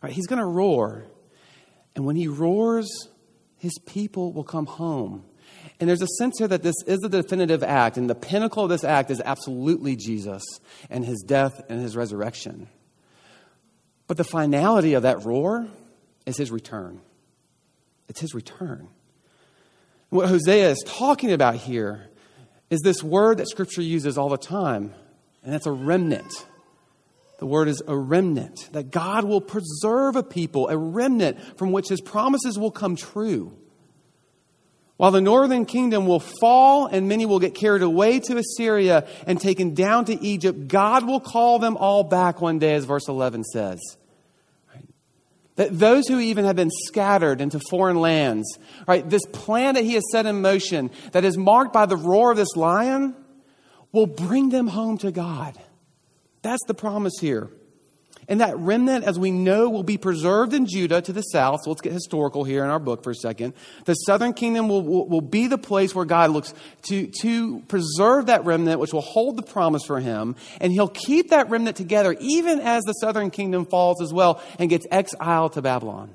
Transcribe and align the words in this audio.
Right? 0.02 0.12
He's 0.12 0.26
going 0.26 0.40
to 0.40 0.46
roar. 0.46 1.04
And 1.94 2.04
when 2.04 2.16
he 2.16 2.26
roars, 2.26 2.88
his 3.58 3.72
people 3.86 4.32
will 4.32 4.44
come 4.44 4.66
home. 4.66 5.24
And 5.78 5.88
there's 5.88 6.02
a 6.02 6.08
sense 6.18 6.38
here 6.38 6.48
that 6.48 6.62
this 6.62 6.74
is 6.86 6.98
the 7.00 7.08
definitive 7.08 7.62
act, 7.62 7.96
and 7.96 8.08
the 8.08 8.14
pinnacle 8.14 8.64
of 8.64 8.70
this 8.70 8.84
act 8.84 9.10
is 9.10 9.20
absolutely 9.24 9.96
Jesus 9.96 10.42
and 10.90 11.04
his 11.04 11.22
death 11.26 11.60
and 11.68 11.80
his 11.80 11.96
resurrection. 11.96 12.68
But 14.06 14.16
the 14.16 14.24
finality 14.24 14.94
of 14.94 15.02
that 15.04 15.24
roar 15.24 15.68
is 16.26 16.36
his 16.36 16.50
return. 16.50 17.00
It's 18.08 18.20
his 18.20 18.34
return. 18.34 18.88
What 20.08 20.28
Hosea 20.28 20.70
is 20.70 20.82
talking 20.86 21.32
about 21.32 21.56
here 21.56 22.08
is 22.68 22.80
this 22.80 23.02
word 23.02 23.38
that 23.38 23.48
Scripture 23.48 23.82
uses 23.82 24.18
all 24.18 24.28
the 24.28 24.36
time, 24.36 24.94
and 25.42 25.52
that's 25.52 25.66
a 25.66 25.72
remnant. 25.72 26.46
The 27.42 27.46
word 27.46 27.66
is 27.66 27.82
a 27.88 27.96
remnant, 27.96 28.68
that 28.70 28.92
God 28.92 29.24
will 29.24 29.40
preserve 29.40 30.14
a 30.14 30.22
people, 30.22 30.68
a 30.68 30.76
remnant 30.76 31.58
from 31.58 31.72
which 31.72 31.88
his 31.88 32.00
promises 32.00 32.56
will 32.56 32.70
come 32.70 32.94
true. 32.94 33.58
While 34.96 35.10
the 35.10 35.20
northern 35.20 35.64
kingdom 35.66 36.06
will 36.06 36.20
fall 36.20 36.86
and 36.86 37.08
many 37.08 37.26
will 37.26 37.40
get 37.40 37.56
carried 37.56 37.82
away 37.82 38.20
to 38.20 38.36
Assyria 38.36 39.08
and 39.26 39.40
taken 39.40 39.74
down 39.74 40.04
to 40.04 40.24
Egypt, 40.24 40.68
God 40.68 41.04
will 41.04 41.18
call 41.18 41.58
them 41.58 41.76
all 41.76 42.04
back 42.04 42.40
one 42.40 42.60
day, 42.60 42.74
as 42.74 42.84
verse 42.84 43.08
11 43.08 43.42
says. 43.42 43.80
That 45.56 45.76
those 45.76 46.06
who 46.06 46.20
even 46.20 46.44
have 46.44 46.54
been 46.54 46.70
scattered 46.70 47.40
into 47.40 47.58
foreign 47.70 47.96
lands, 47.96 48.56
right, 48.86 49.10
this 49.10 49.26
plan 49.32 49.74
that 49.74 49.82
he 49.82 49.94
has 49.94 50.04
set 50.12 50.26
in 50.26 50.42
motion 50.42 50.92
that 51.10 51.24
is 51.24 51.36
marked 51.36 51.72
by 51.72 51.86
the 51.86 51.96
roar 51.96 52.30
of 52.30 52.36
this 52.36 52.54
lion 52.54 53.16
will 53.90 54.06
bring 54.06 54.50
them 54.50 54.68
home 54.68 54.96
to 54.98 55.10
God. 55.10 55.58
That's 56.42 56.64
the 56.66 56.74
promise 56.74 57.14
here. 57.20 57.50
And 58.28 58.40
that 58.40 58.56
remnant, 58.56 59.04
as 59.04 59.18
we 59.18 59.32
know, 59.32 59.68
will 59.68 59.82
be 59.82 59.98
preserved 59.98 60.54
in 60.54 60.66
Judah 60.66 61.02
to 61.02 61.12
the 61.12 61.22
south. 61.22 61.60
So 61.64 61.70
let's 61.70 61.82
get 61.82 61.92
historical 61.92 62.44
here 62.44 62.62
in 62.62 62.70
our 62.70 62.78
book 62.78 63.02
for 63.02 63.10
a 63.10 63.14
second. 63.14 63.54
The 63.84 63.94
southern 63.94 64.32
kingdom 64.32 64.68
will, 64.68 64.82
will, 64.82 65.08
will, 65.08 65.20
be 65.20 65.48
the 65.48 65.58
place 65.58 65.94
where 65.94 66.04
God 66.04 66.30
looks 66.30 66.54
to, 66.82 67.08
to 67.22 67.60
preserve 67.66 68.26
that 68.26 68.44
remnant, 68.44 68.78
which 68.78 68.92
will 68.92 69.00
hold 69.00 69.36
the 69.36 69.42
promise 69.42 69.82
for 69.84 69.98
him. 69.98 70.36
And 70.60 70.72
he'll 70.72 70.88
keep 70.88 71.30
that 71.30 71.50
remnant 71.50 71.76
together 71.76 72.14
even 72.20 72.60
as 72.60 72.84
the 72.84 72.92
southern 72.94 73.30
kingdom 73.30 73.66
falls 73.66 74.00
as 74.00 74.12
well 74.12 74.40
and 74.58 74.70
gets 74.70 74.86
exiled 74.90 75.54
to 75.54 75.62
Babylon. 75.62 76.10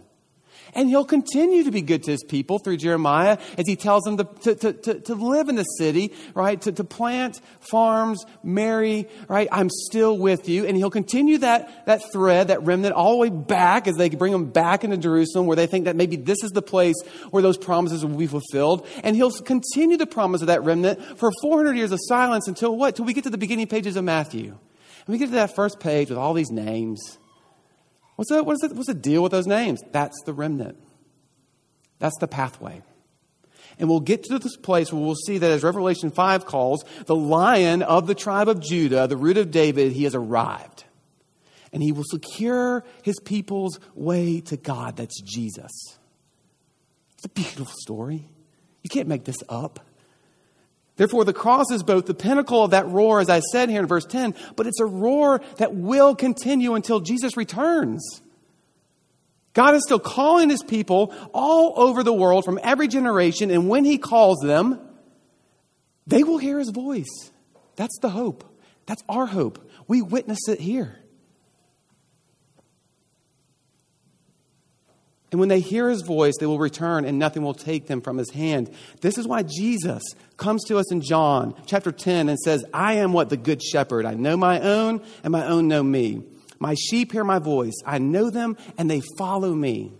And 0.74 0.90
he'll 0.90 1.06
continue 1.06 1.64
to 1.64 1.72
be 1.72 1.82
good 1.82 2.04
to 2.04 2.12
his 2.12 2.24
people 2.24 2.60
through 2.60 2.78
Jeremiah 2.78 3.38
as 3.58 3.68
he 3.68 3.76
tells 3.76 4.04
them 4.04 4.18
to, 4.18 4.56
to, 4.56 4.74
to, 4.74 5.00
to 5.00 5.16
live 5.16 5.50
in 5.50 5.56
the 5.56 5.64
city, 5.64 6.14
right? 6.34 6.60
To, 6.62 6.72
to 6.72 6.84
plant 6.84 7.42
farms, 7.60 8.24
marry, 8.44 9.08
right? 9.28 9.48
I'm 9.52 9.70
still 9.70 10.18
with 10.18 10.50
you. 10.50 10.66
And 10.66 10.78
he'll 10.78 10.90
continue 10.90 11.40
that, 11.40 11.86
that 11.86 12.02
thread, 12.12 12.50
that 12.50 12.64
remnant, 12.64 12.94
all 12.94 13.12
the 13.14 13.18
way 13.18 13.30
back 13.30 13.88
as 13.88 13.96
they 13.96 14.10
bring 14.10 14.32
them 14.32 14.46
back 14.46 14.84
into 14.84 14.98
Jerusalem 14.98 15.46
where 15.46 15.56
they 15.56 15.68
think 15.68 15.86
that 15.86 15.96
maybe 15.96 16.16
this 16.16 16.44
is 16.44 16.52
the 16.52 16.62
place 16.62 16.96
where 17.32 17.44
those 17.44 17.58
promises 17.58 18.06
will 18.06 18.18
be 18.18 18.28
fulfilled. 18.28 18.88
And 19.04 19.16
he'll 19.16 19.32
continue 19.32 19.98
the 19.98 20.08
promise 20.08 20.42
of 20.42 20.48
that 20.48 20.64
remnant 20.64 21.02
for 21.18 21.32
400 21.42 21.76
years 21.76 21.92
of 21.92 22.00
silence 22.04 22.48
until 22.48 22.76
what? 22.76 22.96
Till 22.96 23.06
we 23.06 23.14
get 23.14 23.24
to 23.24 23.30
the 23.30 23.38
beginning 23.38 23.68
pages 23.68 23.96
of 23.96 24.04
Matthew. 24.04 24.50
And 24.50 25.14
we 25.14 25.18
get 25.18 25.28
to 25.28 25.32
that 25.34 25.56
first 25.56 25.80
page 25.80 26.10
with 26.10 26.18
all 26.18 26.34
these 26.34 26.52
names 26.52 27.18
What's 28.18 28.32
the, 28.32 28.44
what's, 28.44 28.62
the, 28.62 28.74
what's 28.74 28.88
the 28.88 28.96
deal 28.96 29.24
with 29.24 29.32
those 29.32 29.48
names? 29.48 29.80
That's 29.92 30.20
the 30.26 30.34
remnant. 30.34 30.78
That's 32.00 32.18
the 32.20 32.28
pathway. 32.28 32.82
And 33.80 33.88
we'll 33.88 34.00
get 34.00 34.24
to 34.24 34.40
this 34.40 34.58
place 34.58 34.92
where 34.92 35.02
we'll 35.02 35.14
see 35.14 35.38
that 35.38 35.52
as 35.52 35.64
Revelation 35.64 36.10
5 36.10 36.46
calls, 36.46 36.84
the 37.06 37.16
lion 37.16 37.84
of 37.84 38.08
the 38.08 38.16
tribe 38.16 38.48
of 38.48 38.60
Judah, 38.60 39.08
the 39.08 39.16
root 39.16 39.38
of 39.38 39.52
David, 39.52 39.92
he 39.92 40.04
has 40.06 40.16
arrived. 40.16 40.84
And 41.72 41.84
he 41.84 41.92
will 41.92 42.06
secure 42.10 42.84
his 43.04 43.20
people's 43.20 43.80
way 43.94 44.42
to 44.42 44.58
God. 44.58 44.96
That's 44.96 45.22
Jesus. 45.22 45.72
It's 47.14 47.26
a 47.26 47.30
beautiful 47.30 47.68
story. 47.82 48.28
You 48.82 48.90
can't 48.90 49.08
make 49.08 49.26
this 49.26 49.38
up. 49.48 49.80
Therefore, 50.98 51.24
the 51.24 51.34
cross 51.34 51.72
is 51.72 51.84
both 51.84 52.08
the 52.08 52.14
pinnacle 52.14 52.64
of 52.64 52.72
that 52.72 52.88
roar, 52.88 53.20
as 53.20 53.30
I 53.30 53.40
said 53.40 53.70
here 53.70 53.80
in 53.80 53.88
verse 53.88 54.06
10, 54.06 54.36
but 54.56 54.68
it's 54.68 54.80
a 54.80 54.86
roar 54.86 55.42
that 55.58 55.74
will 55.74 56.16
continue 56.16 56.74
until 56.74 57.00
Jesus 57.00 57.38
returns. 57.38 58.22
God 59.54 59.76
is 59.76 59.84
still 59.84 60.00
calling 60.00 60.50
his 60.50 60.64
people 60.64 61.14
all 61.34 61.74
over 61.78 62.04
the 62.04 62.14
world 62.14 62.46
from 62.46 62.60
every 62.62 62.88
generation, 62.88 63.52
and 63.52 63.70
when 63.70 63.86
he 63.86 63.98
calls 63.98 64.40
them, 64.44 64.80
they 66.06 66.24
will 66.24 66.38
hear 66.40 66.60
his 66.60 66.72
voice. 66.72 67.32
That's 67.76 67.98
the 68.00 68.10
hope. 68.10 68.44
That's 68.88 69.04
our 69.08 69.28
hope. 69.28 69.70
We 69.88 70.02
witness 70.02 70.48
it 70.48 70.60
here. 70.60 70.98
And 75.32 75.40
when 75.40 75.50
they 75.50 75.60
hear 75.60 75.90
his 75.90 76.04
voice, 76.04 76.36
they 76.40 76.46
will 76.46 76.60
return 76.60 77.04
and 77.04 77.20
nothing 77.20 77.44
will 77.44 77.54
take 77.54 77.88
them 77.88 78.00
from 78.00 78.18
his 78.18 78.30
hand. 78.30 78.70
This 79.02 79.18
is 79.18 79.28
why 79.28 79.44
Jesus 79.44 80.02
comes 80.38 80.63
to 80.66 80.78
us 80.78 80.90
in 80.92 81.02
John 81.02 81.54
chapter 81.66 81.92
10 81.92 82.30
and 82.30 82.40
says, 82.40 82.63
I 82.74 82.94
am 82.94 83.12
what? 83.12 83.30
The 83.30 83.38
good 83.38 83.62
shepherd. 83.62 84.06
I 84.06 84.13
know 84.13 84.38
my 84.38 84.62
own 84.62 85.04
and 85.24 85.32
my 85.32 85.46
own 85.46 85.68
know 85.68 85.84
me. 85.84 86.24
My 86.60 86.76
sheep 86.76 87.12
hear 87.12 87.26
my 87.26 87.40
voice. 87.40 87.76
I 87.86 87.98
know 87.98 88.30
them 88.30 88.56
and 88.78 88.90
they 88.90 89.02
follow 89.18 89.54
me. 89.54 89.92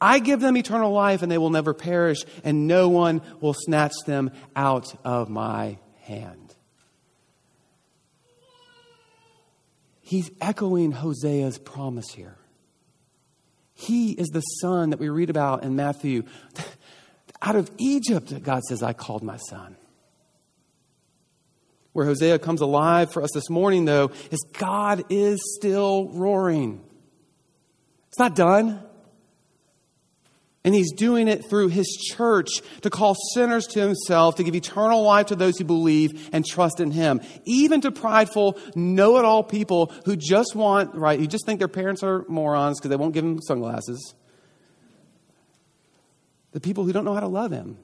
I 0.00 0.20
give 0.20 0.40
them 0.40 0.56
eternal 0.56 0.92
life 0.92 1.22
and 1.22 1.32
they 1.32 1.38
will 1.38 1.50
never 1.50 1.74
perish 1.74 2.18
and 2.44 2.68
no 2.68 2.88
one 2.88 3.22
will 3.40 3.54
snatch 3.54 3.94
them 4.06 4.30
out 4.54 4.94
of 5.04 5.28
my 5.28 5.78
hand. 6.02 6.54
He's 10.00 10.30
echoing 10.40 10.92
Hosea's 10.92 11.58
promise 11.58 12.10
here. 12.10 12.36
He 13.74 14.12
is 14.12 14.28
the 14.28 14.40
son 14.40 14.90
that 14.90 15.00
we 15.00 15.08
read 15.08 15.30
about 15.30 15.64
in 15.64 15.76
Matthew. 15.76 16.22
Out 17.42 17.56
of 17.56 17.70
Egypt, 17.78 18.42
God 18.42 18.62
says, 18.62 18.82
I 18.82 18.92
called 18.92 19.22
my 19.22 19.36
son. 19.36 19.76
Where 21.92 22.06
Hosea 22.06 22.38
comes 22.38 22.60
alive 22.60 23.12
for 23.12 23.22
us 23.22 23.30
this 23.34 23.50
morning, 23.50 23.84
though, 23.84 24.10
is 24.30 24.40
God 24.58 25.04
is 25.10 25.40
still 25.56 26.08
roaring. 26.08 26.82
It's 28.08 28.18
not 28.18 28.34
done. 28.34 28.83
And 30.64 30.74
he's 30.74 30.92
doing 30.92 31.28
it 31.28 31.48
through 31.50 31.68
his 31.68 31.86
church 31.88 32.48
to 32.80 32.88
call 32.88 33.14
sinners 33.34 33.66
to 33.68 33.80
himself, 33.80 34.36
to 34.36 34.44
give 34.44 34.54
eternal 34.54 35.02
life 35.02 35.26
to 35.26 35.36
those 35.36 35.58
who 35.58 35.64
believe 35.64 36.30
and 36.32 36.44
trust 36.44 36.80
in 36.80 36.90
him. 36.90 37.20
Even 37.44 37.82
to 37.82 37.92
prideful, 37.92 38.58
know 38.74 39.18
it 39.18 39.26
all 39.26 39.42
people 39.42 39.92
who 40.06 40.16
just 40.16 40.54
want, 40.54 40.94
right, 40.94 41.20
who 41.20 41.26
just 41.26 41.44
think 41.44 41.58
their 41.58 41.68
parents 41.68 42.02
are 42.02 42.24
morons 42.28 42.80
because 42.80 42.88
they 42.88 42.96
won't 42.96 43.12
give 43.12 43.24
them 43.24 43.42
sunglasses. 43.42 44.14
The 46.52 46.60
people 46.60 46.84
who 46.84 46.92
don't 46.92 47.04
know 47.04 47.14
how 47.14 47.20
to 47.20 47.28
love 47.28 47.50
him. 47.50 47.76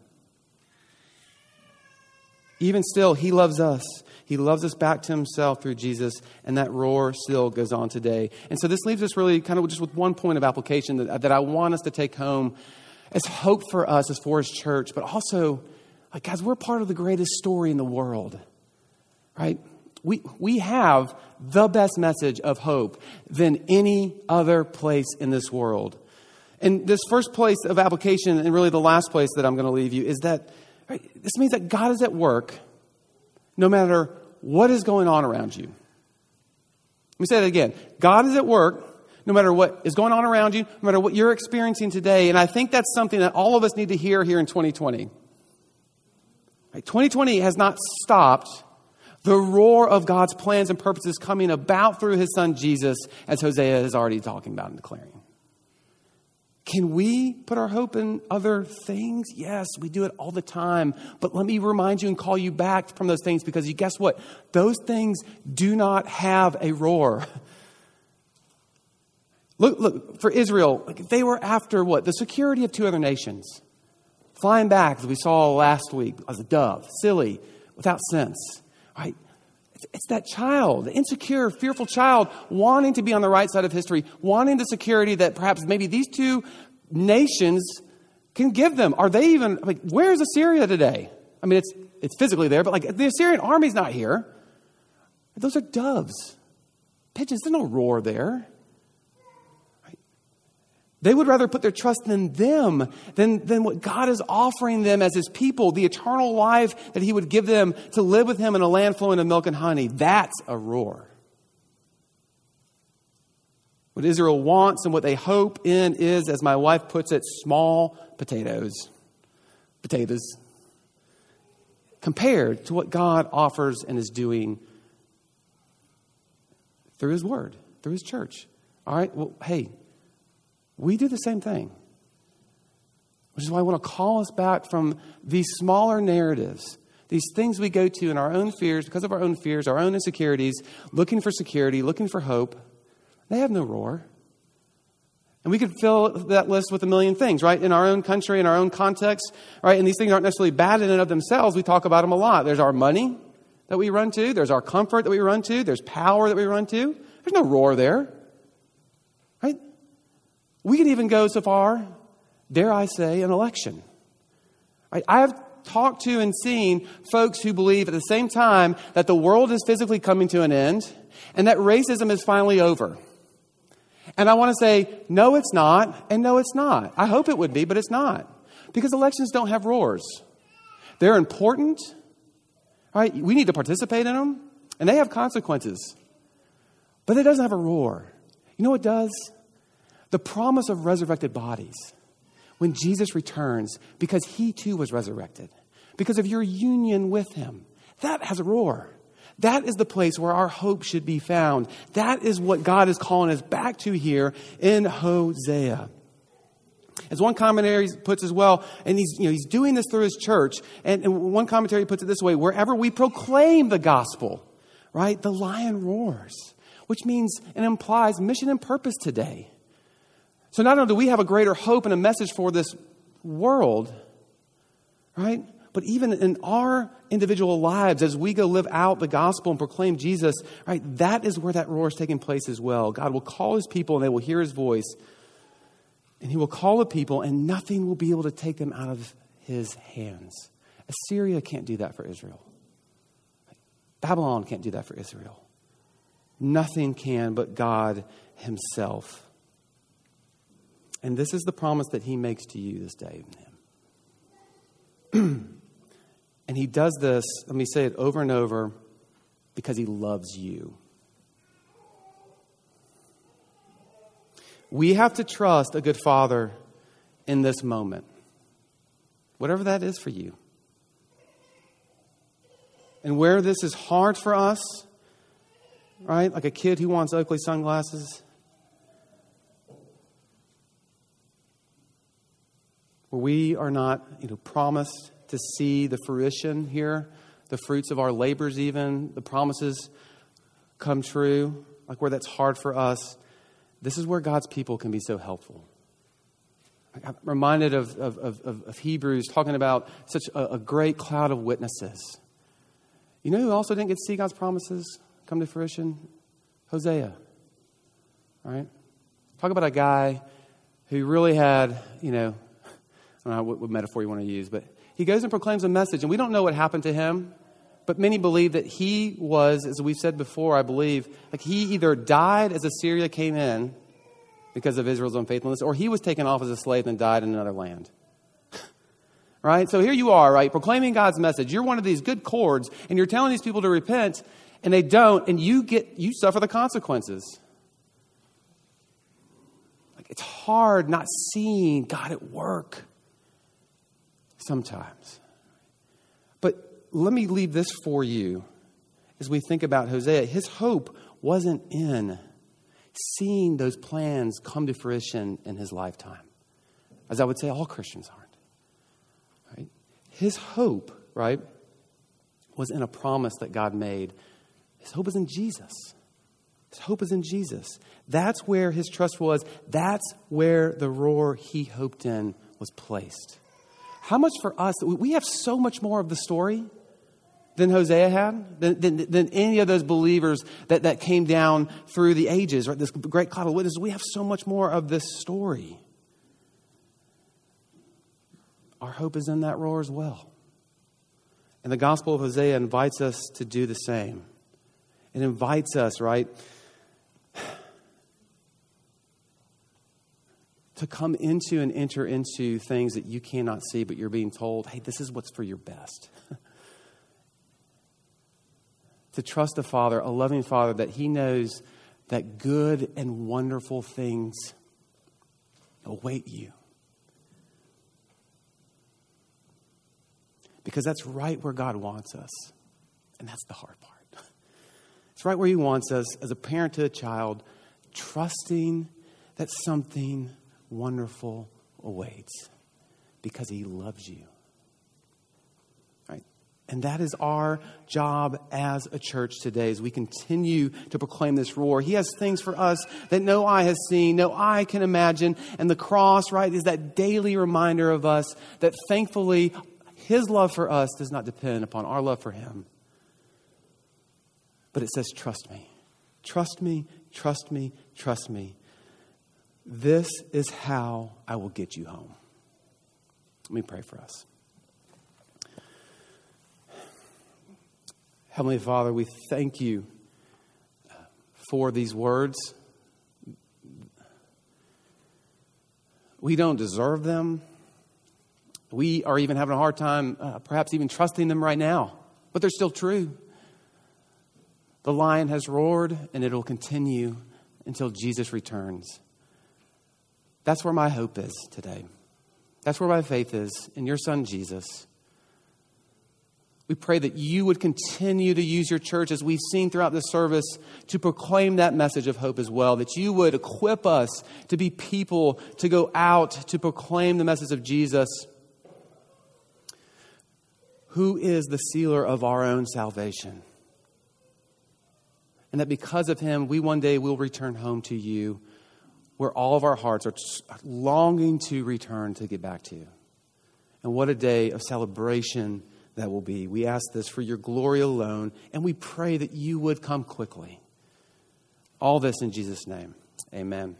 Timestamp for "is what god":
202.22-202.88